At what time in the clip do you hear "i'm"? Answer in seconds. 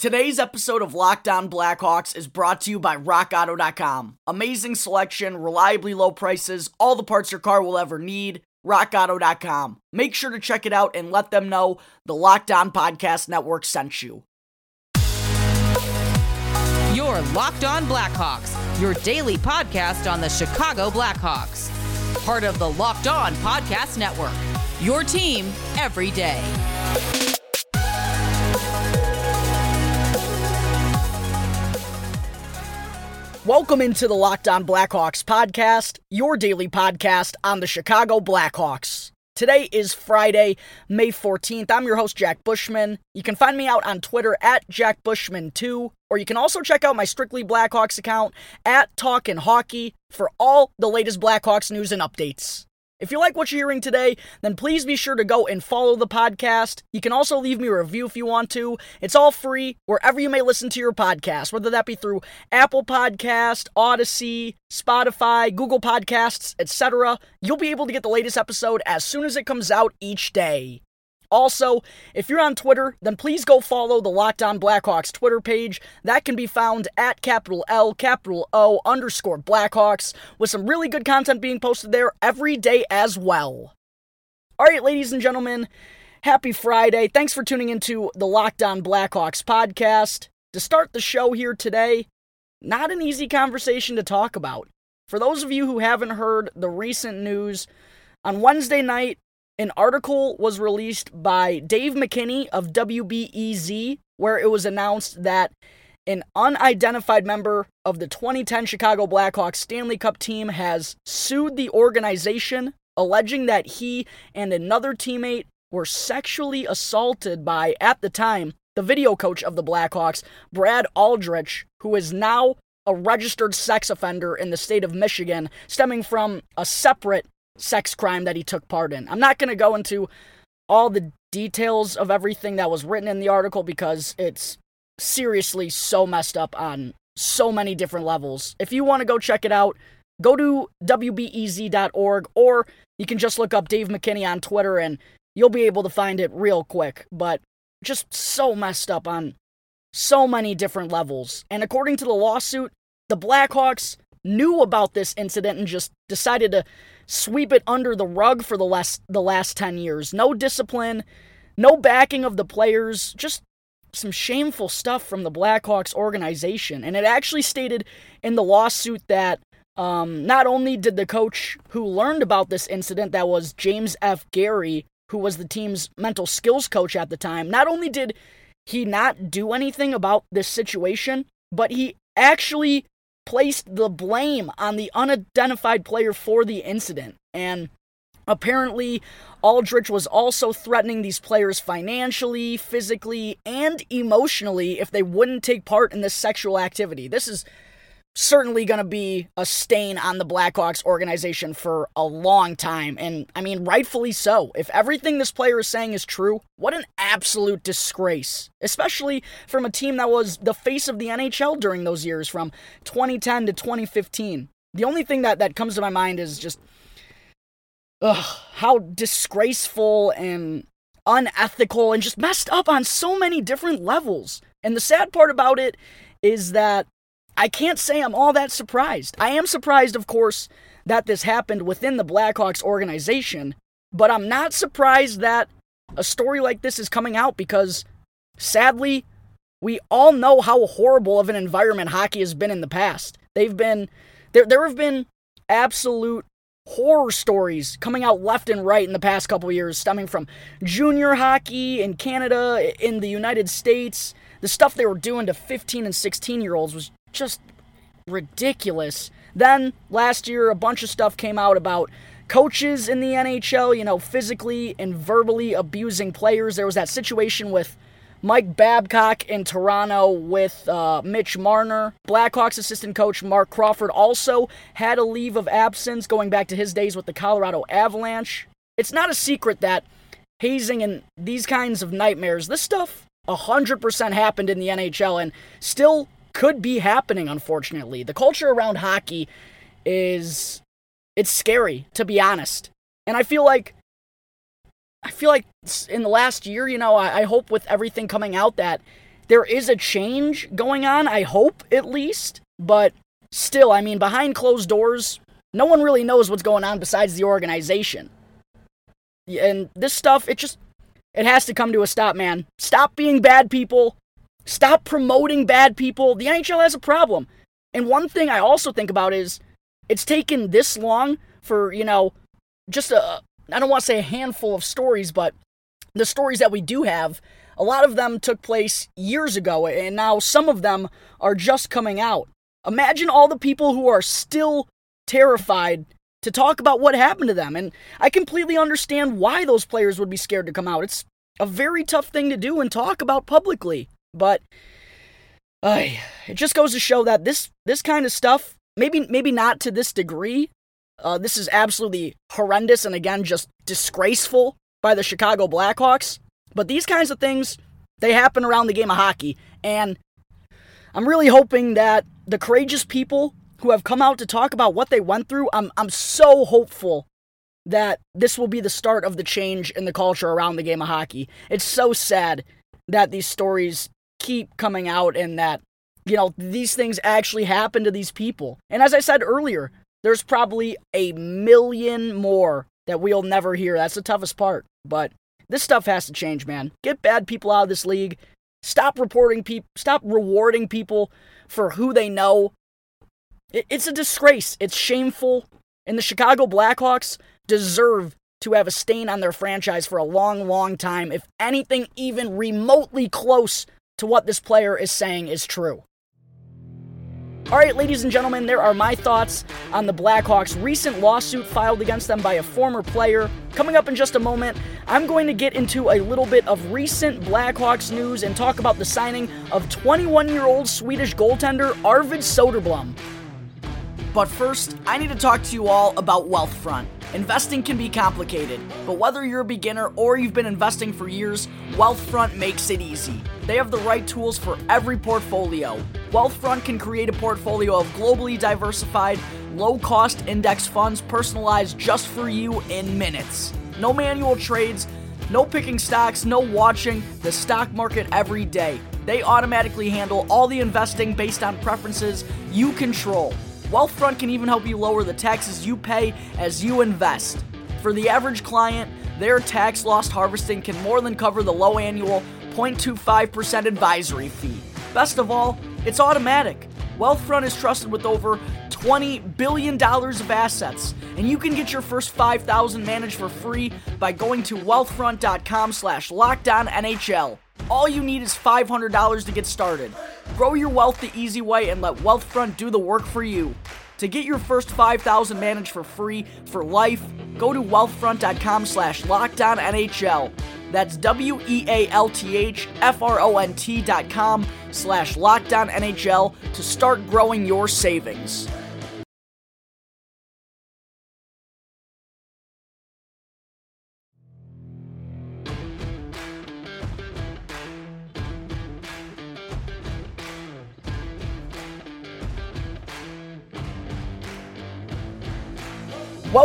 41.70-41.86, 129.08-129.20, 228.02-228.14, 234.10-234.28, 360.94-361.08, 365.52-365.70, 365.76-365.90, 414.86-415.06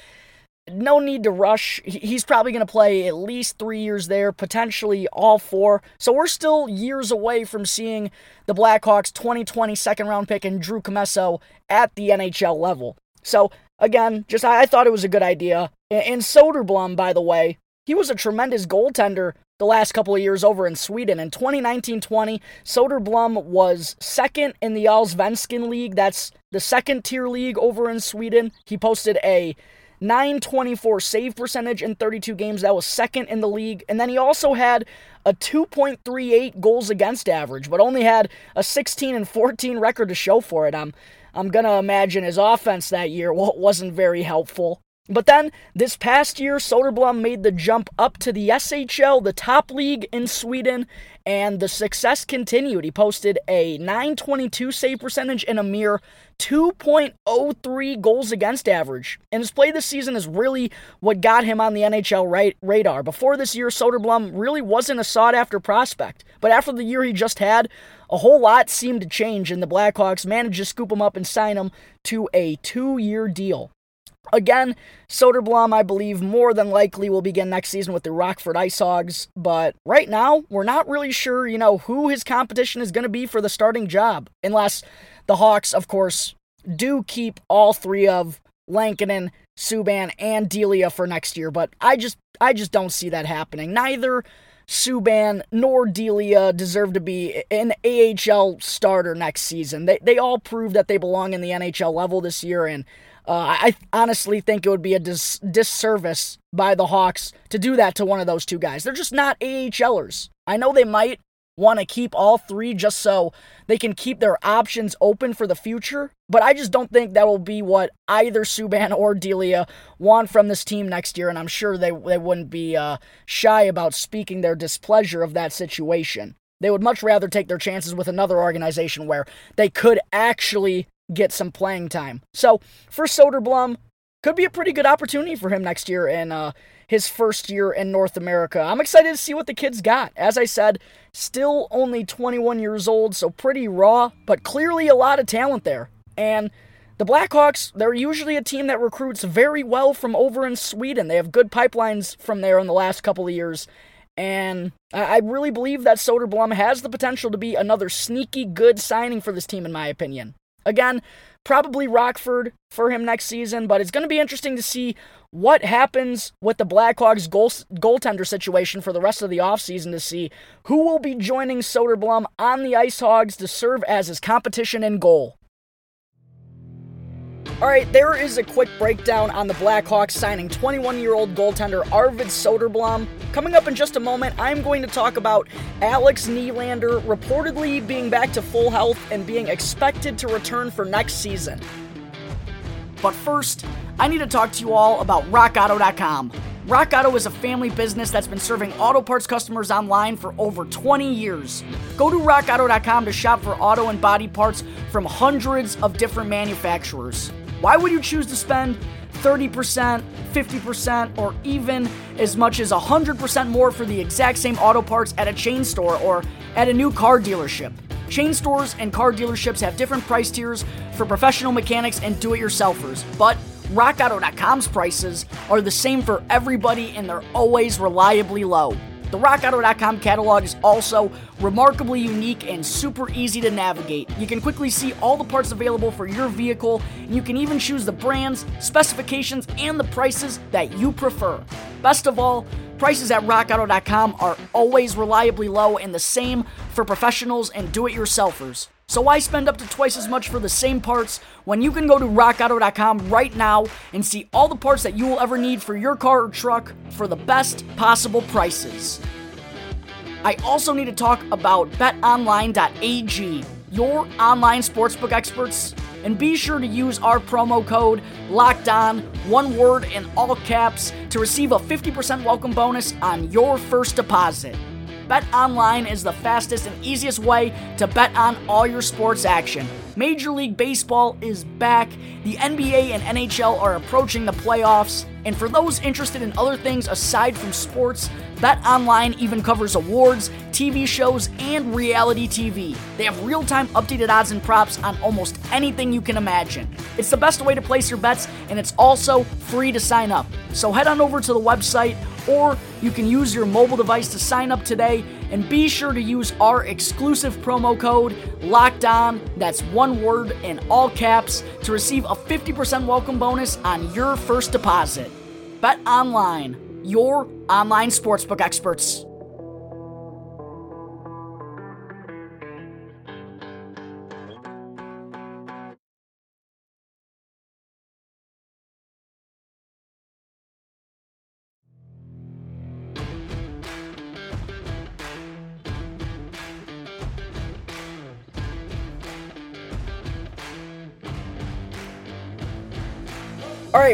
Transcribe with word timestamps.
no 0.69 0.99
need 0.99 1.23
to 1.25 1.31
rush. 1.31 1.81
He's 1.85 2.25
probably 2.25 2.53
going 2.53 2.67
to 2.67 2.71
play 2.71 3.07
at 3.07 3.15
least 3.15 3.59
three 3.59 3.81
years 3.81 4.09
there, 4.09 4.33
potentially 4.33 5.09
all 5.09 5.39
four. 5.39 5.83
So, 5.99 6.13
we're 6.13 6.27
still 6.27 6.69
years 6.69 7.11
away 7.11 7.45
from 7.45 7.67
seeing 7.67 8.11
the 8.47 8.55
Blackhawks 8.55 9.13
2020 9.13 9.75
second 9.75 10.07
round 10.07 10.29
pick 10.29 10.45
and 10.45 10.61
Drew 10.61 10.81
Commesso 10.81 11.41
at 11.69 11.95
the 11.95 12.11
NHL 12.11 12.59
level. 12.59 12.97
So, 13.23 13.51
again, 13.79 14.25
just 14.29 14.45
I, 14.45 14.67
thought 14.67 14.87
it 14.87 14.93
was 14.93 15.05
a 15.05 15.09
good 15.09 15.23
idea. 15.23 15.71
And 15.91 16.23
Soderblom, 16.23 16.97
by 16.97 17.13
the 17.13 17.21
way, 17.21 17.59
he 17.87 17.95
was 17.95 18.11
a 18.11 18.15
tremendous 18.15 18.67
goaltender 18.67 19.33
the 19.61 19.67
last 19.67 19.93
couple 19.93 20.15
of 20.15 20.23
years 20.23 20.43
over 20.43 20.67
in 20.67 20.75
Sweden. 20.75 21.21
In 21.21 21.31
2019 21.31 22.01
20, 22.01 22.43
Soderblom 22.65 23.45
was 23.45 23.95
second 24.01 24.55
in 24.63 24.73
the 24.73 24.87
Allsvenskan 24.87 25.69
League. 25.69 25.95
That's 25.95 26.33
the 26.51 26.61
second 26.61 27.05
tier 27.05 27.29
league 27.29 27.59
over 27.59 27.91
in 27.91 28.01
Sweden. 28.01 28.53
He 28.65 28.79
posted 28.79 29.19
a 29.23 29.55
924 30.01 31.01
save 31.01 31.37
percentage 31.37 31.83
in 31.83 31.95
32 31.95 32.35
games. 32.35 32.63
That 32.63 32.75
was 32.75 32.87
second 32.87 33.29
in 33.29 33.43
the 33.43 33.49
league. 33.49 33.85
And 33.87 34.01
then 34.01 34.09
he 34.09 34.17
also 34.17 34.55
had 34.55 34.87
a 35.27 35.35
2.38 35.35 36.59
goals 36.59 36.89
against 36.89 37.29
average, 37.29 37.69
but 37.69 37.81
only 37.81 38.03
had 38.03 38.31
a 38.57 38.63
16 38.63 39.15
and 39.15 39.29
14 39.29 39.79
record 39.79 40.09
to 40.09 40.15
show 40.15 40.41
for 40.41 40.67
it. 40.67 40.75
I'm 40.75 40.95
I'm 41.35 41.49
going 41.49 41.67
to 41.67 41.75
imagine 41.75 42.25
his 42.25 42.39
offense 42.39 42.89
that 42.89 43.11
year 43.11 43.33
wasn't 43.33 43.93
very 43.93 44.23
helpful. 44.23 44.81
But 45.09 45.27
then 45.27 45.51
this 45.75 45.97
past 45.97 46.39
year, 46.39 46.59
Soderblom 46.59 47.21
made 47.21 47.43
the 47.43 47.51
jump 47.51 47.91
up 47.99 48.17
to 48.19 48.33
the 48.33 48.51
SHL, 48.51 49.25
the 49.25 49.33
top 49.33 49.73
league 49.73 50.07
in 50.13 50.29
Sweden, 50.29 50.87
and 51.27 51.59
the 51.59 51.67
success 51.67 52.25
continued. 52.25 52.85
He 52.85 52.93
posted 52.93 53.37
a 53.49 53.77
922 53.79 54.71
save 54.71 55.01
percentage 55.01 55.45
and 55.49 55.59
a 55.59 55.65
mere 55.65 56.01
2.03 56.39 58.01
goals 58.01 58.31
against 58.31 58.69
average. 58.69 59.19
And 59.33 59.41
his 59.41 59.51
play 59.51 59.73
this 59.73 59.85
season 59.85 60.15
is 60.15 60.29
really 60.29 60.71
what 61.01 61.21
got 61.21 61.45
him 61.45 61.61
on 61.61 61.75
the 61.75 61.83
NHL 61.83 62.55
radar. 62.63 63.03
Before 63.03 63.37
this 63.37 63.57
year, 63.57 63.69
Soderblom 63.69 64.31
really 64.35 64.63
wasn't 64.63 65.01
a 65.01 65.05
sought 65.05 65.35
after 65.35 65.59
prospect. 65.59 66.25
But 66.41 66.53
after 66.53 66.73
the 66.73 66.85
year 66.85 67.03
he 67.03 67.13
just 67.13 67.41
had, 67.41 67.69
a 68.11 68.19
whole 68.19 68.41
lot 68.41 68.71
seemed 68.71 69.01
to 69.01 69.09
change, 69.09 69.51
and 69.51 69.61
the 69.61 69.67
Blackhawks 69.67 70.25
managed 70.25 70.59
to 70.59 70.65
scoop 70.65 70.93
him 70.93 71.03
up 71.03 71.17
and 71.17 71.27
sign 71.27 71.57
him 71.57 71.73
to 72.05 72.29
a 72.33 72.57
two 72.63 72.97
year 72.99 73.27
deal. 73.27 73.73
Again, 74.33 74.77
Soderblom, 75.09 75.73
I 75.73 75.83
believe, 75.83 76.23
more 76.23 76.55
than 76.55 76.71
likely 76.71 77.11
will 77.11 77.23
begin 77.23 77.51
next 77.51 77.71
season 77.71 77.93
with 77.93 78.03
the 78.03 78.13
Rockford 78.13 78.57
Ice 78.57 78.79
Hogs, 78.79 79.29
but 79.37 79.75
right 79.85 80.09
now, 80.09 80.45
we're 80.49 80.65
not 80.65 80.89
really 80.89 81.13
sure, 81.13 81.47
you 81.47 81.59
know, 81.59 81.79
who 81.79 82.09
his 82.09 82.25
competition 82.25 82.81
is 82.83 82.93
going 82.93 83.03
to 83.03 83.09
be 83.09 83.27
for 83.27 83.41
the 83.41 83.49
starting 83.49 83.89
job, 83.89 84.29
unless 84.43 84.83
the 85.27 85.37
Hawks, 85.37 85.73
of 85.73 85.89
course, 85.89 86.35
do 86.77 87.03
keep 87.05 87.41
all 87.49 87.73
three 87.73 88.07
of 88.07 88.41
Lankinen, 88.69 89.33
Subban, 89.59 90.13
and 90.19 90.49
Delia 90.49 90.91
for 90.91 91.07
next 91.07 91.37
year, 91.37 91.51
but 91.51 91.71
I 91.81 91.97
just 91.97 92.17
I 92.41 92.53
just 92.53 92.73
don't 92.73 92.93
see 92.93 93.11
that 93.11 93.27
happening. 93.27 93.73
Neither 93.73 94.25
Subban 94.67 95.43
nor 95.51 95.87
Delia 95.87 96.53
deserve 96.53 96.93
to 96.93 97.01
be 97.01 97.43
an 97.51 97.73
AHL 97.85 98.61
starter 98.61 99.15
next 99.15 99.43
season. 99.43 99.87
They 99.87 99.99
they 100.01 100.17
all 100.17 100.39
prove 100.39 100.73
that 100.73 100.89
they 100.89 100.97
belong 100.97 101.33
in 101.33 101.41
the 101.41 101.51
NHL 101.51 101.93
level 101.93 102.21
this 102.21 102.45
year 102.45 102.67
and 102.67 102.85
uh, 103.31 103.57
I 103.61 103.77
honestly 103.93 104.41
think 104.41 104.67
it 104.67 104.71
would 104.71 104.83
be 104.83 104.95
a 104.95 104.99
dis- 104.99 105.39
disservice 105.39 106.37
by 106.53 106.75
the 106.75 106.89
Hawks 106.89 107.33
to 107.51 107.61
do 107.61 107.77
that 107.77 107.95
to 107.95 108.05
one 108.05 108.19
of 108.19 108.27
those 108.27 108.45
two 108.45 108.59
guys. 108.59 108.83
They're 108.83 108.93
just 108.93 109.13
not 109.13 109.39
AHLers. 109.39 110.31
I 110.49 110.57
know 110.57 110.73
they 110.73 110.83
might 110.83 111.21
want 111.57 111.79
to 111.79 111.87
keep 111.87 112.13
all 112.13 112.39
three 112.39 112.75
just 112.75 112.99
so 112.99 113.33
they 113.69 113.79
can 113.79 113.93
keep 113.93 114.19
their 114.19 114.37
options 114.45 114.97
open 115.01 115.33
for 115.33 115.47
the 115.47 115.55
future, 115.55 116.11
but 116.29 116.43
I 116.43 116.55
just 116.55 116.73
don't 116.73 116.91
think 116.91 117.15
that 117.15 117.25
will 117.29 117.39
be 117.39 117.63
what 117.63 117.91
either 118.09 118.41
Subban 118.41 118.91
or 118.91 119.15
Delia 119.15 119.69
want 120.01 120.29
from 120.29 120.49
this 120.49 120.65
team 120.65 120.89
next 120.89 121.17
year, 121.17 121.29
and 121.29 121.39
I'm 121.39 121.47
sure 121.47 121.79
they, 121.79 121.93
they 121.93 122.19
wouldn't 122.19 122.51
be 122.51 122.77
uh, 122.77 122.97
shy 123.27 123.63
about 123.63 123.95
speaking 123.95 124.41
their 124.41 124.57
displeasure 124.57 125.23
of 125.23 125.35
that 125.35 125.53
situation. 125.53 126.35
They 126.61 126.71
would 126.71 126.83
much 126.83 127.01
rather 127.01 127.29
take 127.29 127.47
their 127.47 127.59
chances 127.59 127.95
with 127.95 128.09
another 128.09 128.39
organization 128.39 129.07
where 129.07 129.25
they 129.55 129.71
could 129.71 130.01
actually 130.13 130.89
get 131.13 131.33
some 131.33 131.53
playing 131.53 131.89
time. 131.89 132.23
So 132.33 132.61
for 132.89 133.07
Soderblom, 133.07 133.77
could 134.23 134.37
be 134.37 134.45
a 134.45 134.51
pretty 134.51 134.73
good 134.73 134.87
opportunity 134.87 135.35
for 135.35 135.49
him 135.49 135.63
next 135.63 135.89
year 135.89 136.07
in 136.07 136.31
uh, 136.31 136.53
his 136.87 137.09
first 137.09 137.49
year 137.49 137.71
in 137.71 137.91
North 137.91 138.17
America. 138.17 138.61
I'm 138.61 138.81
excited 138.81 139.11
to 139.11 139.17
see 139.17 139.33
what 139.33 139.47
the 139.47 139.55
kid's 139.55 139.81
got. 139.81 140.13
As 140.17 140.37
I 140.37 140.45
said, 140.45 140.79
still 141.13 141.69
only 141.71 142.05
21 142.05 142.59
years 142.59 142.87
old, 142.87 143.17
so 143.17 143.31
pretty 143.31 143.67
raw, 143.67 144.11
but 144.27 144.43
clearly 144.43 144.89
a 144.89 144.95
lot 144.95 145.19
of 145.19 145.27
talent 145.27 145.65
there. 145.65 145.89
And 146.19 146.51
the 146.99 147.07
Blackhawks, 147.07 147.73
they're 147.75 147.95
usually 147.95 148.37
a 148.37 148.43
team 148.43 148.67
that 148.67 148.79
recruits 148.79 149.25
very 149.25 149.65
well 149.65 149.95
from 149.95 150.15
over 150.15 150.47
in 150.47 150.55
Sweden. 150.55 151.09
They 151.09 151.17
have 151.17 151.33
good 151.33 151.51
pipelines 151.51 152.21
from 152.21 152.43
there 152.43 152.59
in 152.59 152.67
the 152.67 152.75
last 152.75 153.03
couple 153.03 153.27
of 153.27 153.33
years. 153.33 153.67
And 154.19 154.73
I 154.93 155.21
really 155.23 155.51
believe 155.51 155.85
that 155.85 155.97
Soderblom 155.97 156.53
has 156.53 156.83
the 156.83 156.91
potential 156.91 157.31
to 157.31 157.39
be 157.39 157.55
another 157.55 157.89
sneaky 157.89 158.45
good 158.45 158.79
signing 158.79 159.23
for 159.23 159.33
this 159.33 159.47
team, 159.47 159.65
in 159.65 159.73
my 159.73 159.87
opinion. 159.87 160.35
Again, 160.65 161.03
probably 161.45 161.87
Rockford 161.87 162.53
for 162.71 162.91
him 162.91 163.05
next 163.05 163.27
season, 163.27 163.67
but 163.67 163.81
it's 163.81 163.91
going 163.91 164.03
to 164.03 164.09
be 164.09 164.21
interesting 164.21 164.57
to 164.57 164.63
see 164.63 164.95
what 165.31 165.65
happens 165.65 166.33
with 166.41 166.59
the 166.59 166.67
Blackhawks 166.67 167.29
goal, 167.29 167.51
goaltender 167.51 168.27
situation 168.27 168.81
for 168.81 168.93
the 168.93 169.01
rest 169.01 169.23
of 169.23 169.31
the 169.31 169.39
offseason 169.39 169.93
to 169.93 170.01
see 170.01 170.31
who 170.65 170.85
will 170.85 170.99
be 170.99 171.15
joining 171.15 171.59
Soderblom 171.59 172.27
on 172.39 172.63
the 172.63 172.77
Ice 172.77 173.01
Hogs 173.01 173.37
to 173.37 173.49
serve 173.49 173.83
as 173.85 174.09
his 174.09 174.21
competition 174.21 174.83
in 174.83 174.99
goal. 174.99 175.37
All 177.61 177.69
right, 177.69 177.91
there 177.93 178.15
is 178.15 178.39
a 178.39 178.43
quick 178.43 178.69
breakdown 178.79 179.31
on 179.31 179.47
the 179.47 179.55
Blackhawks 179.55 180.13
signing 180.13 180.49
21 180.49 180.99
year 180.99 181.13
old 181.13 181.35
goaltender 181.35 181.91
Arvid 181.93 182.29
Soderblom. 182.29 183.07
Coming 183.33 183.55
up 183.55 183.69
in 183.69 183.75
just 183.75 183.97
a 183.97 184.01
moment, 184.01 184.35
I'm 184.39 184.63
going 184.63 184.81
to 184.81 184.89
talk 184.89 185.19
about 185.19 185.47
Alex 185.83 186.27
Nylander 186.27 187.01
reportedly 187.03 187.87
being 187.87 188.09
back 188.09 188.33
to 188.33 188.43
full 188.43 188.71
health 188.71 188.99
and 189.13 189.27
being 189.27 189.49
expected 189.49 190.17
to 190.19 190.29
return 190.29 190.71
for 190.71 190.85
next 190.85 191.15
season. 191.15 191.61
But 193.03 193.15
first, 193.15 193.67
I 193.99 194.09
need 194.09 194.19
to 194.19 194.27
talk 194.27 194.53
to 194.53 194.61
you 194.65 194.73
all 194.73 195.01
about 195.01 195.25
RockAuto.com. 195.25 196.33
Rock 196.71 196.93
Auto 196.95 197.17
is 197.17 197.27
a 197.27 197.33
family 197.33 197.69
business 197.69 198.13
that's 198.13 198.29
been 198.29 198.39
serving 198.39 198.73
auto 198.75 199.03
parts 199.03 199.27
customers 199.27 199.73
online 199.73 200.17
for 200.17 200.33
over 200.39 200.65
20 200.67 201.13
years. 201.13 201.65
Go 201.97 202.09
to 202.09 202.17
rockauto.com 202.17 203.07
to 203.07 203.13
shop 203.13 203.43
for 203.43 203.55
auto 203.55 203.89
and 203.89 204.01
body 204.01 204.29
parts 204.29 204.63
from 204.93 205.05
hundreds 205.05 205.75
of 205.83 205.99
different 205.99 206.31
manufacturers. 206.31 207.31
Why 207.61 207.77
would 207.77 207.91
you 207.91 208.01
choose 208.01 208.25
to 208.27 208.37
spend 208.37 208.79
30%, 209.15 210.01
50%, 210.33 211.19
or 211.19 211.35
even 211.43 211.89
as 212.19 212.37
much 212.37 212.61
as 212.61 212.71
100% 212.71 213.49
more 213.49 213.73
for 213.73 213.85
the 213.85 214.01
exact 214.01 214.39
same 214.39 214.57
auto 214.59 214.81
parts 214.81 215.13
at 215.19 215.27
a 215.27 215.33
chain 215.33 215.65
store 215.65 215.97
or 215.97 216.23
at 216.55 216.69
a 216.69 216.73
new 216.73 216.93
car 216.93 217.19
dealership? 217.19 217.73
Chain 218.09 218.33
stores 218.33 218.77
and 218.79 218.93
car 218.93 219.13
dealerships 219.13 219.61
have 219.61 219.77
different 219.77 220.05
price 220.05 220.31
tiers 220.31 220.65
for 220.95 221.05
professional 221.05 221.51
mechanics 221.51 222.01
and 222.01 222.21
do 222.21 222.35
it 222.35 222.39
yourselfers, 222.39 223.03
but 223.19 223.37
RockAuto.com's 223.71 224.67
prices 224.67 225.27
are 225.49 225.61
the 225.61 225.71
same 225.71 226.03
for 226.03 226.25
everybody 226.29 226.91
and 226.97 227.09
they're 227.09 227.23
always 227.35 227.79
reliably 227.79 228.43
low. 228.43 228.77
The 229.13 229.19
RockAuto.com 229.19 230.01
catalog 230.01 230.43
is 230.43 230.57
also 230.65 231.11
remarkably 231.41 232.01
unique 232.01 232.49
and 232.51 232.67
super 232.67 233.09
easy 233.13 233.41
to 233.41 233.51
navigate. 233.51 234.11
You 234.19 234.27
can 234.27 234.41
quickly 234.41 234.71
see 234.71 234.93
all 234.95 235.17
the 235.17 235.25
parts 235.25 235.53
available 235.53 235.91
for 235.93 236.07
your 236.07 236.29
vehicle, 236.29 236.81
and 236.97 237.15
you 237.15 237.23
can 237.23 237.37
even 237.37 237.59
choose 237.59 237.85
the 237.85 237.93
brands, 237.93 238.45
specifications, 238.61 239.49
and 239.59 239.81
the 239.81 239.85
prices 239.85 240.39
that 240.53 240.77
you 240.77 240.93
prefer. 240.93 241.43
Best 241.83 242.07
of 242.07 242.21
all, 242.21 242.47
prices 242.79 243.11
at 243.11 243.23
rockauto.com 243.23 244.17
are 244.21 244.37
always 244.53 244.97
reliably 244.97 245.49
low 245.49 245.77
and 245.77 245.93
the 245.93 245.99
same 245.99 246.45
for 246.71 246.85
professionals 246.85 247.51
and 247.51 247.73
do 247.73 247.89
it 247.89 247.93
yourselfers. 247.93 248.69
So 248.91 249.01
why 249.01 249.21
spend 249.21 249.49
up 249.49 249.57
to 249.59 249.69
twice 249.69 249.97
as 249.97 250.09
much 250.09 250.31
for 250.31 250.41
the 250.41 250.49
same 250.49 250.81
parts 250.81 251.21
when 251.45 251.63
you 251.63 251.71
can 251.71 251.87
go 251.87 251.97
to 251.97 252.05
rockauto.com 252.05 253.09
right 253.09 253.33
now 253.37 253.67
and 253.93 254.05
see 254.05 254.29
all 254.33 254.49
the 254.49 254.57
parts 254.57 254.83
that 254.83 254.99
you 254.99 255.07
will 255.07 255.21
ever 255.21 255.39
need 255.39 255.63
for 255.63 255.77
your 255.77 255.95
car 255.95 256.25
or 256.25 256.29
truck 256.29 256.75
for 256.89 257.07
the 257.07 257.15
best 257.15 257.65
possible 257.77 258.23
prices? 258.23 259.01
I 260.25 260.35
also 260.43 260.73
need 260.73 260.87
to 260.87 260.93
talk 260.93 261.23
about 261.31 261.71
betonline.ag, 261.75 263.45
your 263.71 264.09
online 264.19 264.63
sportsbook 264.63 265.13
experts, 265.13 265.73
and 266.03 266.19
be 266.19 266.35
sure 266.35 266.59
to 266.59 266.67
use 266.67 266.99
our 266.99 267.21
promo 267.21 267.65
code 267.65 268.03
locked 268.29 268.69
on, 268.69 269.03
one 269.29 269.57
word 269.57 269.85
in 269.85 270.05
all 270.17 270.35
caps, 270.35 270.93
to 271.11 271.21
receive 271.21 271.53
a 271.53 271.61
50% 271.61 272.25
welcome 272.25 272.51
bonus 272.51 272.93
on 273.03 273.31
your 273.31 273.57
first 273.57 273.95
deposit. 273.95 274.57
Bet 275.11 275.25
Online 275.35 275.87
is 275.87 276.05
the 276.05 276.13
fastest 276.13 276.69
and 276.69 276.85
easiest 276.85 277.19
way 277.19 277.53
to 277.79 277.89
bet 277.89 278.15
on 278.17 278.37
all 278.49 278.65
your 278.65 278.81
sports 278.81 279.25
action. 279.25 279.67
Major 279.97 280.31
League 280.31 280.57
Baseball 280.57 281.17
is 281.21 281.43
back, 281.43 281.91
the 282.23 282.35
NBA 282.35 282.91
and 282.93 283.19
NHL 283.19 283.61
are 283.61 283.75
approaching 283.75 284.25
the 284.25 284.31
playoffs, 284.31 285.07
and 285.25 285.37
for 285.37 285.49
those 285.49 285.81
interested 285.81 286.23
in 286.23 286.33
other 286.37 286.57
things 286.57 286.89
aside 286.89 287.37
from 287.37 287.53
sports, 287.53 288.11
Bet 288.41 288.59
Online 288.65 289.15
even 289.15 289.43
covers 289.43 289.75
awards, 289.75 290.31
TV 290.51 290.87
shows, 290.87 291.29
and 291.39 291.75
reality 291.75 292.27
TV. 292.27 292.77
They 292.97 293.05
have 293.05 293.23
real 293.25 293.45
time 293.45 293.69
updated 293.69 294.09
odds 294.09 294.31
and 294.31 294.43
props 294.43 294.83
on 294.83 295.01
almost 295.03 295.39
anything 295.53 295.93
you 295.93 296.01
can 296.01 296.17
imagine. 296.17 296.69
It's 296.97 297.11
the 297.11 297.17
best 297.17 297.43
way 297.43 297.55
to 297.55 297.63
place 297.63 297.91
your 297.91 297.99
bets, 297.99 298.29
and 298.49 298.59
it's 298.59 298.75
also 298.79 299.25
free 299.25 299.73
to 299.73 299.81
sign 299.81 300.11
up. 300.11 300.27
So 300.53 300.73
head 300.73 300.87
on 300.87 301.01
over 301.01 301.21
to 301.21 301.33
the 301.33 301.41
website 301.41 301.97
or 302.29 302.57
you 302.83 302.91
can 302.91 303.07
use 303.07 303.35
your 303.35 303.47
mobile 303.47 303.77
device 303.77 304.09
to 304.09 304.19
sign 304.19 304.53
up 304.53 304.65
today 304.65 305.05
and 305.31 305.49
be 305.49 305.69
sure 305.69 305.93
to 305.93 306.01
use 306.01 306.33
our 306.41 306.65
exclusive 306.65 307.37
promo 307.39 307.79
code 307.79 308.17
locked 308.43 308.85
on 308.85 309.21
that's 309.37 309.63
one 309.63 310.03
word 310.03 310.37
in 310.43 310.59
all 310.69 310.91
caps 310.91 311.43
to 311.63 311.73
receive 311.73 312.05
a 312.05 312.15
50% 312.15 312.87
welcome 312.87 313.19
bonus 313.19 313.57
on 313.59 313.93
your 313.95 314.17
first 314.17 314.53
deposit. 314.53 315.11
Bet 315.61 315.79
online 315.87 316.57
your 316.83 317.29
online 317.49 317.91
sportsbook 317.91 318.41
experts 318.41 319.05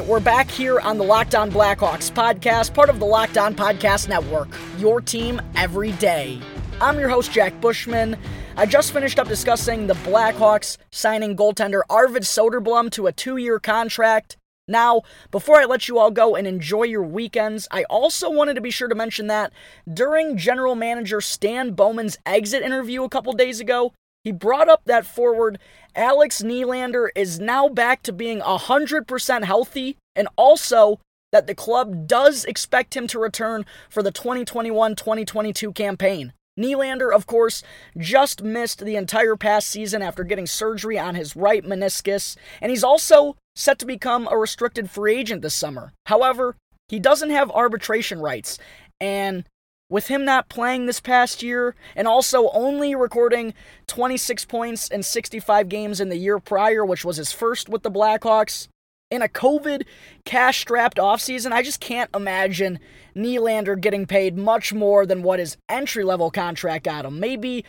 right, 0.01 0.07
we're 0.07 0.21
back 0.21 0.51
here 0.51 0.79
on 0.81 0.99
the 0.99 1.05
Locked 1.05 1.35
On 1.35 1.51
Blackhawks 1.51 2.13
podcast, 2.13 2.75
part 2.75 2.91
of 2.91 2.99
the 2.99 3.07
Locked 3.07 3.39
On 3.39 3.55
Podcast 3.55 4.11
Network. 4.11 4.49
Your 4.77 5.01
team 5.01 5.41
every 5.55 5.93
day. 5.93 6.39
I'm 6.83 6.99
your 6.99 7.09
host, 7.09 7.33
Jack 7.33 7.59
Bushman. 7.63 8.19
I 8.59 8.67
just 8.67 8.93
finished 8.93 9.19
up 9.19 9.27
discussing 9.27 9.87
the 9.87 9.95
Blackhawks 9.95 10.77
signing 10.91 11.35
goaltender 11.35 11.81
Arvid 11.89 12.25
Soderblom 12.25 12.91
to 12.91 13.07
a 13.07 13.13
two 13.13 13.39
year 13.39 13.59
contract. 13.59 14.37
Now, 14.69 15.01
before 15.31 15.57
I 15.61 15.65
let 15.65 15.89
you 15.89 15.99
all 15.99 16.11
go 16.11 16.37
and 16.37 16.47
enjoy 16.47 16.83
your 16.83 17.05
weekends, 17.05 17.67
I 17.71 17.85
also 17.85 18.29
wanted 18.29 18.55
to 18.57 18.61
be 18.61 18.71
sure 18.71 18.89
to 18.89 18.95
mention 18.95 19.29
that 19.29 19.51
during 19.91 20.37
general 20.37 20.75
manager 20.75 21.23
Stan 21.23 21.71
Bowman's 21.71 22.19
exit 22.27 22.63
interview 22.63 23.03
a 23.03 23.09
couple 23.09 23.33
days 23.33 23.61
ago, 23.61 23.95
he 24.27 24.33
brought 24.33 24.69
up 24.69 24.83
that 24.87 25.07
forward 25.07 25.57
Alex 25.95 26.43
Nylander 26.43 27.11
is 27.15 27.39
now 27.39 27.69
back 27.69 28.03
to 28.03 28.13
being 28.13 28.41
100% 28.41 29.45
healthy 29.45 29.97
and 30.17 30.27
also 30.35 30.99
that 31.31 31.47
the 31.47 31.55
club 31.55 32.09
does 32.09 32.45
expect 32.45 32.97
him 32.97 33.07
to 33.07 33.21
return 33.21 33.65
for 33.89 34.03
the 34.03 34.11
2021 34.11 34.97
2022 34.97 35.71
campaign. 35.71 36.33
Nylander, 36.59 37.15
of 37.15 37.29
course, 37.29 37.63
just 37.97 38.43
missed 38.43 38.85
the 38.85 38.97
entire 38.97 39.37
past 39.37 39.69
season 39.69 40.03
after 40.03 40.25
getting 40.25 40.49
surgery 40.49 40.99
on 40.99 41.15
his 41.15 41.37
right 41.37 41.63
meniscus, 41.63 42.37
and 42.61 42.71
he's 42.71 42.83
also 42.83 43.37
set 43.55 43.79
to 43.79 43.87
become 43.87 44.27
a 44.29 44.37
restricted 44.37 44.91
free 44.91 45.17
agent 45.17 45.43
this 45.43 45.55
summer. 45.55 45.93
However, 46.07 46.57
he 46.89 46.99
doesn't 46.99 47.31
have 47.31 47.49
arbitration 47.53 48.19
rights, 48.19 48.59
and 49.01 49.45
with 49.89 50.09
him 50.09 50.25
not 50.25 50.49
playing 50.49 50.87
this 50.87 51.01
past 51.01 51.43
year 51.43 51.75
and 51.95 52.09
also 52.09 52.49
only 52.51 52.95
recording 52.95 53.55
26 53.87 54.45
points 54.47 54.89
in 54.89 55.03
65 55.03 55.69
games 55.69 56.01
in 56.01 56.09
the 56.09 56.17
year 56.17 56.39
prior, 56.39 56.85
which 56.85 57.05
was 57.05 57.19
his 57.19 57.33
first 57.33 57.69
with 57.69 57.83
the 57.83 57.91
Blackhawks, 57.91 58.69
in 59.11 59.23
a 59.23 59.29
COVID 59.29 59.85
cash 60.25 60.61
strapped 60.61 60.99
offseason, 60.99 61.53
I 61.53 61.63
just 61.63 61.81
can't 61.81 62.11
imagine 62.15 62.81
Nylander 63.15 63.81
getting 63.81 64.07
paid 64.07 64.37
much 64.37 64.73
more 64.73 65.07
than 65.07 65.23
what 65.23 65.39
his 65.39 65.57
entry 65.69 66.05
level 66.05 66.31
contract 66.31 66.85
got 66.85 67.05
him. 67.05 67.21
Maybe 67.21 67.65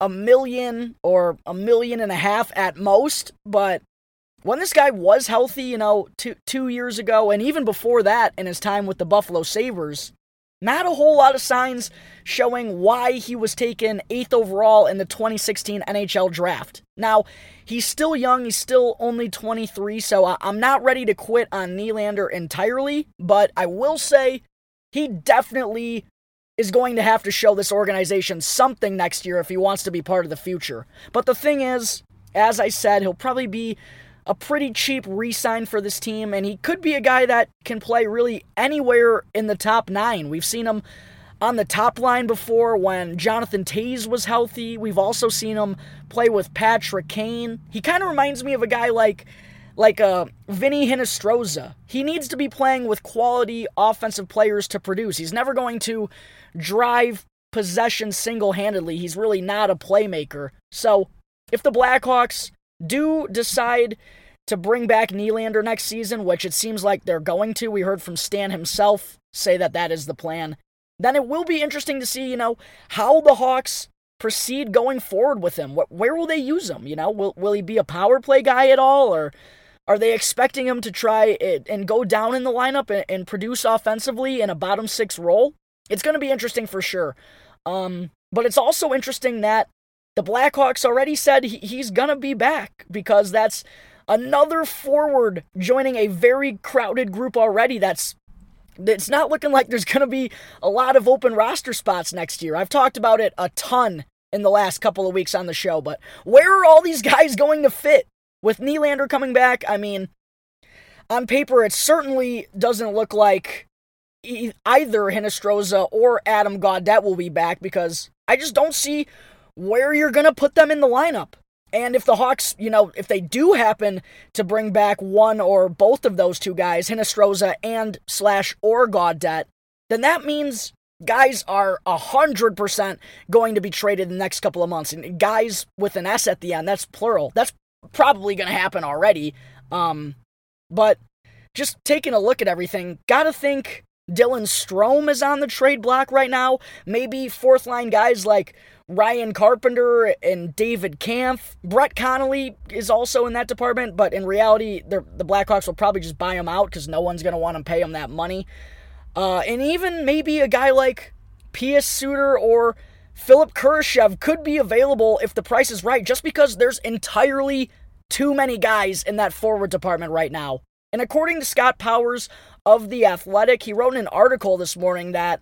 a 0.00 0.08
million 0.08 0.96
or 1.02 1.38
a 1.46 1.54
million 1.54 2.00
and 2.00 2.12
a 2.12 2.16
half 2.16 2.50
at 2.56 2.76
most, 2.76 3.32
but 3.44 3.82
when 4.42 4.58
this 4.58 4.72
guy 4.72 4.90
was 4.90 5.28
healthy, 5.28 5.62
you 5.62 5.78
know, 5.78 6.08
two, 6.16 6.34
two 6.46 6.68
years 6.68 6.98
ago, 6.98 7.30
and 7.30 7.40
even 7.40 7.64
before 7.64 8.02
that 8.02 8.34
in 8.36 8.46
his 8.46 8.60
time 8.60 8.86
with 8.86 8.98
the 8.98 9.06
Buffalo 9.06 9.42
Sabres, 9.42 10.12
not 10.62 10.86
a 10.86 10.90
whole 10.90 11.16
lot 11.16 11.34
of 11.34 11.40
signs 11.40 11.90
showing 12.24 12.80
why 12.80 13.12
he 13.12 13.36
was 13.36 13.54
taken 13.54 14.00
8th 14.08 14.32
overall 14.32 14.86
in 14.86 14.98
the 14.98 15.04
2016 15.04 15.82
NHL 15.86 16.30
draft. 16.30 16.82
Now, 16.96 17.24
he's 17.64 17.86
still 17.86 18.16
young, 18.16 18.44
he's 18.44 18.56
still 18.56 18.96
only 18.98 19.28
23, 19.28 20.00
so 20.00 20.36
I'm 20.40 20.58
not 20.58 20.82
ready 20.82 21.04
to 21.04 21.14
quit 21.14 21.48
on 21.52 21.76
Nylander 21.76 22.30
entirely, 22.30 23.06
but 23.18 23.50
I 23.56 23.66
will 23.66 23.98
say 23.98 24.42
he 24.92 25.08
definitely 25.08 26.06
is 26.56 26.70
going 26.70 26.96
to 26.96 27.02
have 27.02 27.22
to 27.24 27.30
show 27.30 27.54
this 27.54 27.70
organization 27.70 28.40
something 28.40 28.96
next 28.96 29.26
year 29.26 29.38
if 29.38 29.48
he 29.48 29.58
wants 29.58 29.82
to 29.82 29.90
be 29.90 30.00
part 30.00 30.24
of 30.24 30.30
the 30.30 30.36
future. 30.36 30.86
But 31.12 31.26
the 31.26 31.34
thing 31.34 31.60
is, 31.60 32.02
as 32.34 32.58
I 32.58 32.70
said, 32.70 33.02
he'll 33.02 33.12
probably 33.12 33.46
be 33.46 33.76
a 34.26 34.34
pretty 34.34 34.72
cheap 34.72 35.04
re 35.08 35.32
sign 35.32 35.66
for 35.66 35.80
this 35.80 36.00
team, 36.00 36.34
and 36.34 36.44
he 36.44 36.56
could 36.58 36.80
be 36.80 36.94
a 36.94 37.00
guy 37.00 37.26
that 37.26 37.48
can 37.64 37.80
play 37.80 38.06
really 38.06 38.44
anywhere 38.56 39.24
in 39.34 39.46
the 39.46 39.56
top 39.56 39.88
nine. 39.88 40.28
We've 40.28 40.44
seen 40.44 40.66
him 40.66 40.82
on 41.40 41.56
the 41.56 41.64
top 41.64 41.98
line 41.98 42.26
before 42.26 42.76
when 42.76 43.18
Jonathan 43.18 43.64
Toews 43.64 44.06
was 44.06 44.24
healthy. 44.24 44.76
We've 44.78 44.98
also 44.98 45.28
seen 45.28 45.56
him 45.56 45.76
play 46.08 46.28
with 46.28 46.52
Patrick 46.54 47.08
Kane. 47.08 47.60
He 47.70 47.80
kind 47.80 48.02
of 48.02 48.08
reminds 48.08 48.42
me 48.42 48.54
of 48.54 48.62
a 48.62 48.66
guy 48.66 48.88
like 48.88 49.26
like 49.76 50.00
uh, 50.00 50.24
Vinnie 50.48 50.88
Hinostroza. 50.88 51.74
He 51.86 52.02
needs 52.02 52.28
to 52.28 52.36
be 52.36 52.48
playing 52.48 52.86
with 52.86 53.02
quality 53.02 53.66
offensive 53.76 54.26
players 54.26 54.66
to 54.68 54.80
produce. 54.80 55.18
He's 55.18 55.34
never 55.34 55.52
going 55.52 55.78
to 55.80 56.08
drive 56.56 57.26
possession 57.52 58.10
single 58.10 58.52
handedly. 58.52 58.96
He's 58.96 59.16
really 59.16 59.42
not 59.42 59.70
a 59.70 59.76
playmaker. 59.76 60.50
So 60.72 61.08
if 61.52 61.62
the 61.62 61.70
Blackhawks 61.70 62.50
do 62.84 63.26
decide 63.30 63.96
to 64.46 64.56
bring 64.56 64.86
back 64.86 65.10
Nylander 65.10 65.62
next 65.62 65.84
season, 65.84 66.24
which 66.24 66.44
it 66.44 66.54
seems 66.54 66.84
like 66.84 67.04
they're 67.04 67.20
going 67.20 67.54
to, 67.54 67.68
we 67.68 67.82
heard 67.82 68.02
from 68.02 68.16
Stan 68.16 68.50
himself 68.50 69.18
say 69.32 69.56
that 69.56 69.72
that 69.72 69.90
is 69.90 70.06
the 70.06 70.14
plan, 70.14 70.56
then 70.98 71.16
it 71.16 71.26
will 71.26 71.44
be 71.44 71.62
interesting 71.62 72.00
to 72.00 72.06
see, 72.06 72.30
you 72.30 72.36
know, 72.36 72.56
how 72.90 73.20
the 73.20 73.34
Hawks 73.34 73.88
proceed 74.18 74.72
going 74.72 75.00
forward 75.00 75.42
with 75.42 75.56
him. 75.56 75.76
Where 75.88 76.14
will 76.14 76.26
they 76.26 76.36
use 76.36 76.70
him? 76.70 76.86
You 76.86 76.96
know, 76.96 77.10
will, 77.10 77.34
will 77.36 77.52
he 77.52 77.62
be 77.62 77.76
a 77.76 77.84
power 77.84 78.20
play 78.20 78.40
guy 78.40 78.68
at 78.68 78.78
all, 78.78 79.14
or 79.14 79.32
are 79.88 79.98
they 79.98 80.14
expecting 80.14 80.66
him 80.66 80.80
to 80.80 80.90
try 80.90 81.36
it 81.40 81.66
and 81.68 81.86
go 81.86 82.04
down 82.04 82.34
in 82.34 82.44
the 82.44 82.52
lineup 82.52 82.88
and, 82.90 83.04
and 83.08 83.26
produce 83.26 83.64
offensively 83.64 84.40
in 84.40 84.48
a 84.48 84.54
bottom 84.54 84.86
six 84.86 85.18
role? 85.18 85.54
It's 85.90 86.02
going 86.02 86.14
to 86.14 86.20
be 86.20 86.30
interesting 86.30 86.66
for 86.66 86.80
sure. 86.80 87.14
Um, 87.66 88.10
but 88.32 88.46
it's 88.46 88.58
also 88.58 88.92
interesting 88.92 89.42
that 89.42 89.68
the 90.16 90.24
Blackhawks 90.24 90.84
already 90.84 91.14
said 91.14 91.44
he's 91.44 91.90
going 91.90 92.08
to 92.08 92.16
be 92.16 92.34
back 92.34 92.86
because 92.90 93.30
that's 93.30 93.62
another 94.08 94.64
forward 94.64 95.44
joining 95.56 95.96
a 95.96 96.06
very 96.06 96.58
crowded 96.62 97.12
group 97.12 97.36
already 97.36 97.78
that's 97.78 98.14
it's 98.78 99.08
not 99.08 99.30
looking 99.30 99.52
like 99.52 99.68
there's 99.68 99.84
going 99.84 100.00
to 100.00 100.06
be 100.06 100.30
a 100.62 100.68
lot 100.68 100.96
of 100.96 101.08
open 101.08 101.34
roster 101.34 101.72
spots 101.72 102.12
next 102.12 102.42
year. 102.42 102.56
I've 102.56 102.68
talked 102.68 102.96
about 102.96 103.20
it 103.20 103.32
a 103.38 103.48
ton 103.50 104.04
in 104.32 104.42
the 104.42 104.50
last 104.50 104.78
couple 104.78 105.06
of 105.06 105.14
weeks 105.14 105.34
on 105.34 105.46
the 105.46 105.54
show, 105.54 105.80
but 105.80 106.00
where 106.24 106.60
are 106.60 106.64
all 106.64 106.82
these 106.82 107.02
guys 107.14 107.36
going 107.36 107.62
to 107.62 107.70
fit? 107.70 108.06
With 108.42 108.58
Nylander 108.58 109.08
coming 109.08 109.32
back, 109.32 109.64
I 109.66 109.76
mean, 109.76 110.08
on 111.08 111.26
paper, 111.26 111.64
it 111.64 111.72
certainly 111.72 112.46
doesn't 112.56 112.92
look 112.94 113.14
like 113.14 113.66
either 114.22 115.04
Hinostroza 115.04 115.88
or 115.90 116.20
Adam 116.26 116.60
Gaudette 116.60 117.02
will 117.02 117.16
be 117.16 117.30
back 117.30 117.60
because 117.60 118.10
I 118.28 118.36
just 118.36 118.54
don't 118.54 118.74
see 118.74 119.06
where 119.56 119.92
you're 119.92 120.10
going 120.10 120.26
to 120.26 120.34
put 120.34 120.54
them 120.54 120.70
in 120.70 120.80
the 120.80 120.86
lineup. 120.86 121.32
And 121.72 121.96
if 121.96 122.04
the 122.04 122.16
Hawks, 122.16 122.54
you 122.58 122.70
know, 122.70 122.92
if 122.96 123.08
they 123.08 123.20
do 123.20 123.52
happen 123.54 124.00
to 124.34 124.44
bring 124.44 124.70
back 124.70 125.02
one 125.02 125.40
or 125.40 125.68
both 125.68 126.04
of 126.04 126.16
those 126.16 126.38
two 126.38 126.54
guys, 126.54 126.88
Hinostroza 126.88 127.54
and 127.62 127.98
slash 128.06 128.56
or 128.62 128.86
Gaudette, 128.86 129.44
then 129.90 130.00
that 130.02 130.24
means 130.24 130.72
guys 131.04 131.44
are 131.48 131.80
100% 131.86 132.98
going 133.30 133.54
to 133.54 133.60
be 133.60 133.70
traded 133.70 134.08
in 134.08 134.14
the 134.14 134.18
next 134.18 134.40
couple 134.40 134.62
of 134.62 134.70
months. 134.70 134.92
And 134.92 135.18
guys 135.18 135.66
with 135.76 135.96
an 135.96 136.06
S 136.06 136.26
at 136.26 136.40
the 136.40 136.54
end, 136.54 136.68
that's 136.68 136.86
plural. 136.86 137.32
That's 137.34 137.52
probably 137.92 138.36
going 138.36 138.48
to 138.48 138.54
happen 138.54 138.84
already. 138.84 139.34
Um, 139.72 140.14
but 140.70 140.98
just 141.54 141.76
taking 141.84 142.14
a 142.14 142.18
look 142.18 142.40
at 142.40 142.48
everything, 142.48 142.98
gotta 143.08 143.32
think 143.32 143.84
Dylan 144.10 144.46
Strome 144.46 145.10
is 145.10 145.22
on 145.22 145.40
the 145.40 145.46
trade 145.46 145.82
block 145.82 146.12
right 146.12 146.30
now. 146.30 146.58
Maybe 146.84 147.28
fourth 147.28 147.66
line 147.66 147.90
guys 147.90 148.24
like 148.24 148.54
Ryan 148.88 149.32
Carpenter 149.32 150.14
and 150.22 150.54
David 150.54 151.00
Kampf. 151.00 151.56
Brett 151.64 151.96
Connolly 151.96 152.56
is 152.70 152.88
also 152.88 153.26
in 153.26 153.32
that 153.32 153.48
department, 153.48 153.96
but 153.96 154.14
in 154.14 154.24
reality, 154.24 154.82
the 154.86 155.02
Blackhawks 155.18 155.66
will 155.66 155.74
probably 155.74 156.00
just 156.00 156.18
buy 156.18 156.34
him 156.34 156.48
out 156.48 156.66
because 156.66 156.86
no 156.86 157.00
one's 157.00 157.22
going 157.22 157.32
to 157.32 157.38
want 157.38 157.56
to 157.56 157.64
pay 157.64 157.80
him 157.80 157.92
that 157.92 158.10
money. 158.10 158.46
Uh, 159.16 159.38
and 159.40 159.60
even 159.60 160.04
maybe 160.04 160.38
a 160.38 160.46
guy 160.46 160.70
like 160.70 161.12
Pius 161.52 161.86
Suter 161.86 162.38
or 162.38 162.76
Philipp 163.12 163.54
Kurashev 163.54 164.20
could 164.20 164.44
be 164.44 164.58
available 164.58 165.18
if 165.22 165.34
the 165.34 165.42
price 165.42 165.70
is 165.70 165.82
right, 165.82 166.04
just 166.04 166.22
because 166.22 166.56
there's 166.56 166.78
entirely 166.80 167.70
too 168.08 168.34
many 168.34 168.56
guys 168.56 169.02
in 169.02 169.16
that 169.16 169.32
forward 169.32 169.70
department 169.70 170.12
right 170.12 170.30
now. 170.30 170.60
And 170.92 171.02
according 171.02 171.40
to 171.40 171.46
Scott 171.46 171.78
Powers 171.78 172.28
of 172.64 172.88
The 172.88 173.04
Athletic, 173.04 173.64
he 173.64 173.72
wrote 173.72 173.94
in 173.94 174.00
an 174.00 174.08
article 174.08 174.56
this 174.56 174.76
morning 174.76 175.12
that 175.12 175.40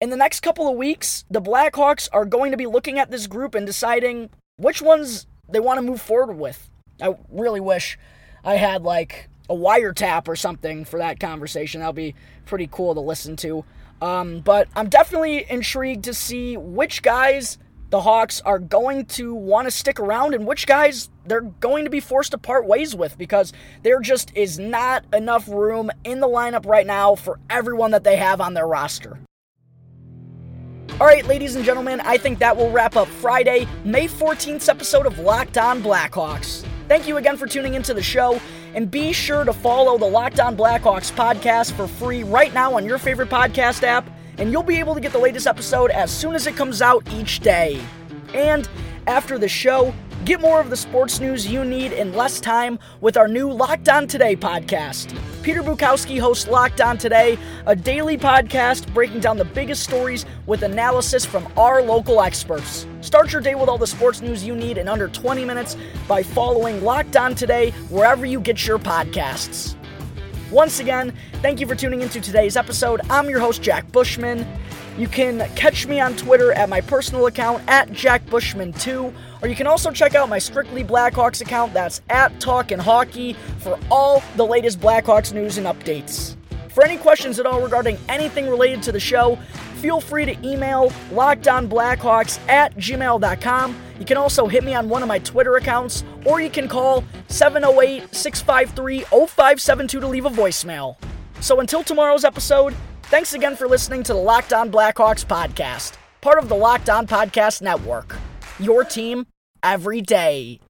in 0.00 0.10
the 0.10 0.16
next 0.16 0.40
couple 0.40 0.68
of 0.68 0.76
weeks, 0.76 1.24
the 1.30 1.42
Blackhawks 1.42 2.08
are 2.12 2.24
going 2.24 2.52
to 2.52 2.56
be 2.56 2.66
looking 2.66 2.98
at 2.98 3.10
this 3.10 3.26
group 3.26 3.54
and 3.54 3.66
deciding 3.66 4.30
which 4.56 4.80
ones 4.80 5.26
they 5.48 5.60
want 5.60 5.78
to 5.78 5.82
move 5.82 6.00
forward 6.00 6.34
with. 6.34 6.70
I 7.02 7.16
really 7.30 7.60
wish 7.60 7.98
I 8.44 8.54
had 8.56 8.82
like 8.82 9.28
a 9.50 9.54
wiretap 9.54 10.28
or 10.28 10.36
something 10.36 10.84
for 10.84 10.98
that 10.98 11.18
conversation. 11.18 11.80
That 11.80 11.88
would 11.88 11.96
be 11.96 12.14
pretty 12.46 12.68
cool 12.70 12.94
to 12.94 13.00
listen 13.00 13.36
to. 13.36 13.64
Um, 14.00 14.40
but 14.40 14.68
I'm 14.76 14.88
definitely 14.88 15.44
intrigued 15.50 16.04
to 16.04 16.14
see 16.14 16.56
which 16.56 17.02
guys 17.02 17.58
the 17.90 18.02
Hawks 18.02 18.40
are 18.42 18.58
going 18.58 19.06
to 19.06 19.34
want 19.34 19.66
to 19.66 19.70
stick 19.70 19.98
around 19.98 20.34
and 20.34 20.46
which 20.46 20.66
guys 20.66 21.08
they're 21.26 21.40
going 21.40 21.84
to 21.84 21.90
be 21.90 22.00
forced 22.00 22.32
to 22.32 22.38
part 22.38 22.66
ways 22.66 22.94
with 22.94 23.18
because 23.18 23.52
there 23.82 23.98
just 24.00 24.30
is 24.36 24.58
not 24.58 25.04
enough 25.12 25.48
room 25.48 25.90
in 26.04 26.20
the 26.20 26.28
lineup 26.28 26.66
right 26.66 26.86
now 26.86 27.16
for 27.16 27.40
everyone 27.50 27.90
that 27.90 28.04
they 28.04 28.16
have 28.16 28.40
on 28.40 28.54
their 28.54 28.66
roster. 28.66 29.18
All 31.00 31.06
right, 31.06 31.24
ladies 31.28 31.54
and 31.54 31.64
gentlemen, 31.64 32.00
I 32.00 32.18
think 32.18 32.40
that 32.40 32.56
will 32.56 32.72
wrap 32.72 32.96
up 32.96 33.06
Friday, 33.06 33.68
May 33.84 34.08
14th 34.08 34.68
episode 34.68 35.06
of 35.06 35.20
Locked 35.20 35.56
On 35.56 35.80
Blackhawks. 35.80 36.66
Thank 36.88 37.06
you 37.06 37.18
again 37.18 37.36
for 37.36 37.46
tuning 37.46 37.74
into 37.74 37.94
the 37.94 38.02
show, 38.02 38.40
and 38.74 38.90
be 38.90 39.12
sure 39.12 39.44
to 39.44 39.52
follow 39.52 39.96
the 39.96 40.04
Locked 40.04 40.40
On 40.40 40.56
Blackhawks 40.56 41.12
podcast 41.12 41.70
for 41.74 41.86
free 41.86 42.24
right 42.24 42.52
now 42.52 42.74
on 42.74 42.84
your 42.84 42.98
favorite 42.98 43.28
podcast 43.28 43.84
app, 43.84 44.10
and 44.38 44.50
you'll 44.50 44.64
be 44.64 44.80
able 44.80 44.92
to 44.92 45.00
get 45.00 45.12
the 45.12 45.20
latest 45.20 45.46
episode 45.46 45.92
as 45.92 46.10
soon 46.10 46.34
as 46.34 46.48
it 46.48 46.56
comes 46.56 46.82
out 46.82 47.08
each 47.12 47.38
day. 47.38 47.80
And 48.34 48.68
after 49.06 49.38
the 49.38 49.48
show, 49.48 49.94
Get 50.28 50.42
more 50.42 50.60
of 50.60 50.68
the 50.68 50.76
sports 50.76 51.20
news 51.20 51.46
you 51.46 51.64
need 51.64 51.90
in 51.90 52.12
less 52.12 52.38
time 52.38 52.78
with 53.00 53.16
our 53.16 53.28
new 53.28 53.50
Locked 53.50 53.88
On 53.88 54.06
Today 54.06 54.36
podcast. 54.36 55.18
Peter 55.42 55.62
Bukowski 55.62 56.20
hosts 56.20 56.46
Locked 56.46 56.82
On 56.82 56.98
Today, 56.98 57.38
a 57.64 57.74
daily 57.74 58.18
podcast 58.18 58.92
breaking 58.92 59.20
down 59.20 59.38
the 59.38 59.46
biggest 59.46 59.82
stories 59.82 60.26
with 60.44 60.64
analysis 60.64 61.24
from 61.24 61.50
our 61.56 61.80
local 61.80 62.20
experts. 62.20 62.86
Start 63.00 63.32
your 63.32 63.40
day 63.40 63.54
with 63.54 63.70
all 63.70 63.78
the 63.78 63.86
sports 63.86 64.20
news 64.20 64.44
you 64.44 64.54
need 64.54 64.76
in 64.76 64.86
under 64.86 65.08
20 65.08 65.46
minutes 65.46 65.78
by 66.06 66.22
following 66.22 66.84
Locked 66.84 67.16
On 67.16 67.34
Today 67.34 67.70
wherever 67.88 68.26
you 68.26 68.38
get 68.38 68.66
your 68.66 68.78
podcasts. 68.78 69.76
Once 70.50 70.78
again, 70.78 71.10
thank 71.40 71.58
you 71.58 71.66
for 71.66 71.74
tuning 71.74 72.02
into 72.02 72.20
today's 72.20 72.58
episode. 72.58 73.00
I'm 73.08 73.30
your 73.30 73.40
host, 73.40 73.62
Jack 73.62 73.90
Bushman. 73.92 74.46
You 74.98 75.06
can 75.06 75.48
catch 75.54 75.86
me 75.86 76.00
on 76.00 76.16
Twitter 76.16 76.50
at 76.50 76.68
my 76.68 76.80
personal 76.80 77.26
account 77.26 77.62
at 77.68 77.92
Jack 77.92 78.26
Bushman2, 78.26 79.14
or 79.40 79.48
you 79.48 79.54
can 79.54 79.68
also 79.68 79.92
check 79.92 80.16
out 80.16 80.28
my 80.28 80.40
Strictly 80.40 80.82
Blackhawks 80.82 81.40
account 81.40 81.72
that's 81.72 82.00
at 82.10 82.40
Talkin' 82.40 82.80
Hockey 82.80 83.34
for 83.60 83.78
all 83.92 84.24
the 84.34 84.44
latest 84.44 84.80
Blackhawks 84.80 85.32
news 85.32 85.56
and 85.56 85.68
updates. 85.68 86.34
For 86.70 86.84
any 86.84 86.96
questions 86.96 87.38
at 87.38 87.46
all 87.46 87.62
regarding 87.62 87.96
anything 88.08 88.50
related 88.50 88.82
to 88.82 88.92
the 88.92 88.98
show, 88.98 89.36
feel 89.76 90.00
free 90.00 90.24
to 90.24 90.36
email 90.44 90.90
lockedonblackhawks 91.12 92.40
at 92.48 92.74
gmail.com. 92.74 93.76
You 94.00 94.04
can 94.04 94.16
also 94.16 94.48
hit 94.48 94.64
me 94.64 94.74
on 94.74 94.88
one 94.88 95.02
of 95.02 95.08
my 95.08 95.20
Twitter 95.20 95.54
accounts, 95.54 96.02
or 96.24 96.40
you 96.40 96.50
can 96.50 96.66
call 96.66 97.04
708 97.28 98.12
653 98.12 99.02
0572 99.02 100.00
to 100.00 100.08
leave 100.08 100.26
a 100.26 100.30
voicemail. 100.30 100.96
So 101.40 101.60
until 101.60 101.84
tomorrow's 101.84 102.24
episode, 102.24 102.74
Thanks 103.08 103.32
again 103.32 103.56
for 103.56 103.66
listening 103.66 104.02
to 104.02 104.12
the 104.12 104.18
Locked 104.18 104.52
On 104.52 104.70
Blackhawks 104.70 105.24
podcast, 105.24 105.94
part 106.20 106.38
of 106.38 106.50
the 106.50 106.54
Locked 106.54 106.90
On 106.90 107.06
Podcast 107.06 107.62
Network. 107.62 108.14
Your 108.60 108.84
team 108.84 109.26
every 109.62 110.02
day. 110.02 110.60